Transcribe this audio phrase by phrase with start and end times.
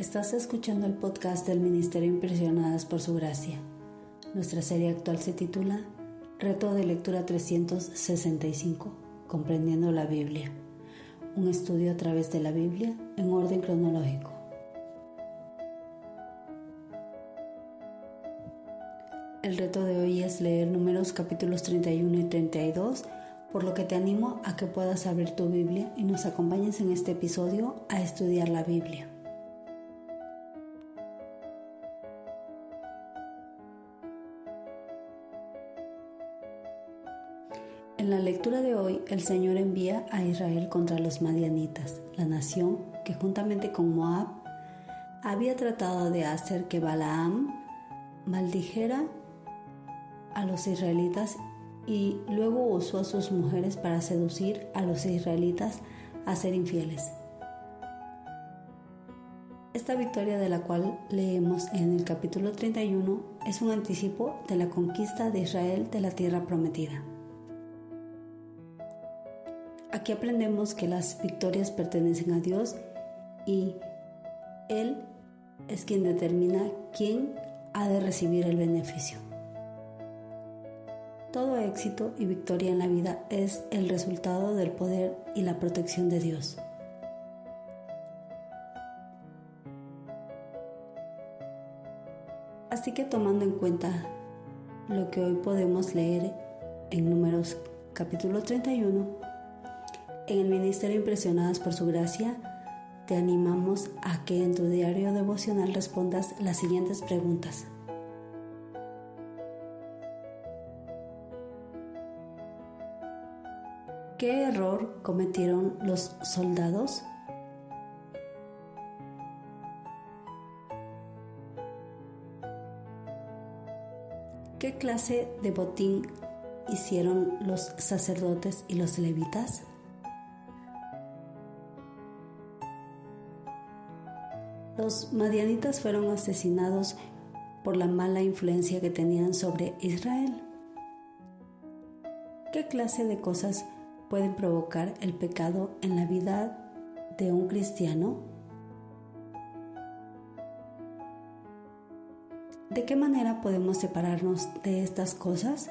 [0.00, 3.58] Estás escuchando el podcast del Ministerio Impresionadas por Su Gracia.
[4.32, 5.84] Nuestra serie actual se titula
[6.38, 8.94] Reto de Lectura 365,
[9.26, 10.50] Comprendiendo la Biblia.
[11.36, 14.32] Un estudio a través de la Biblia en orden cronológico.
[19.42, 23.04] El reto de hoy es leer números capítulos 31 y 32,
[23.52, 26.90] por lo que te animo a que puedas abrir tu Biblia y nos acompañes en
[26.90, 29.06] este episodio a estudiar la Biblia.
[38.00, 42.78] En la lectura de hoy, el Señor envía a Israel contra los madianitas, la nación
[43.04, 44.26] que juntamente con Moab
[45.22, 47.54] había tratado de hacer que Balaam
[48.24, 49.04] maldijera
[50.34, 51.36] a los israelitas
[51.86, 55.80] y luego usó a sus mujeres para seducir a los israelitas
[56.24, 57.12] a ser infieles.
[59.74, 64.70] Esta victoria de la cual leemos en el capítulo 31 es un anticipo de la
[64.70, 67.02] conquista de Israel de la tierra prometida.
[69.92, 72.76] Aquí aprendemos que las victorias pertenecen a Dios
[73.44, 73.74] y
[74.68, 74.98] Él
[75.66, 76.62] es quien determina
[76.96, 77.34] quién
[77.72, 79.18] ha de recibir el beneficio.
[81.32, 86.08] Todo éxito y victoria en la vida es el resultado del poder y la protección
[86.08, 86.58] de Dios.
[92.70, 94.06] Así que tomando en cuenta
[94.88, 96.32] lo que hoy podemos leer
[96.90, 97.56] en Números
[97.92, 99.29] capítulo 31,
[100.30, 102.36] en el Ministerio Impresionadas por Su Gracia,
[103.06, 107.66] te animamos a que en tu diario devocional respondas las siguientes preguntas.
[114.18, 117.02] ¿Qué error cometieron los soldados?
[124.60, 126.06] ¿Qué clase de botín
[126.68, 129.64] hicieron los sacerdotes y los levitas?
[134.76, 136.96] Los madianitas fueron asesinados
[137.64, 140.42] por la mala influencia que tenían sobre Israel.
[142.52, 143.64] ¿Qué clase de cosas
[144.08, 146.72] pueden provocar el pecado en la vida
[147.18, 148.18] de un cristiano?
[152.70, 155.70] ¿De qué manera podemos separarnos de estas cosas?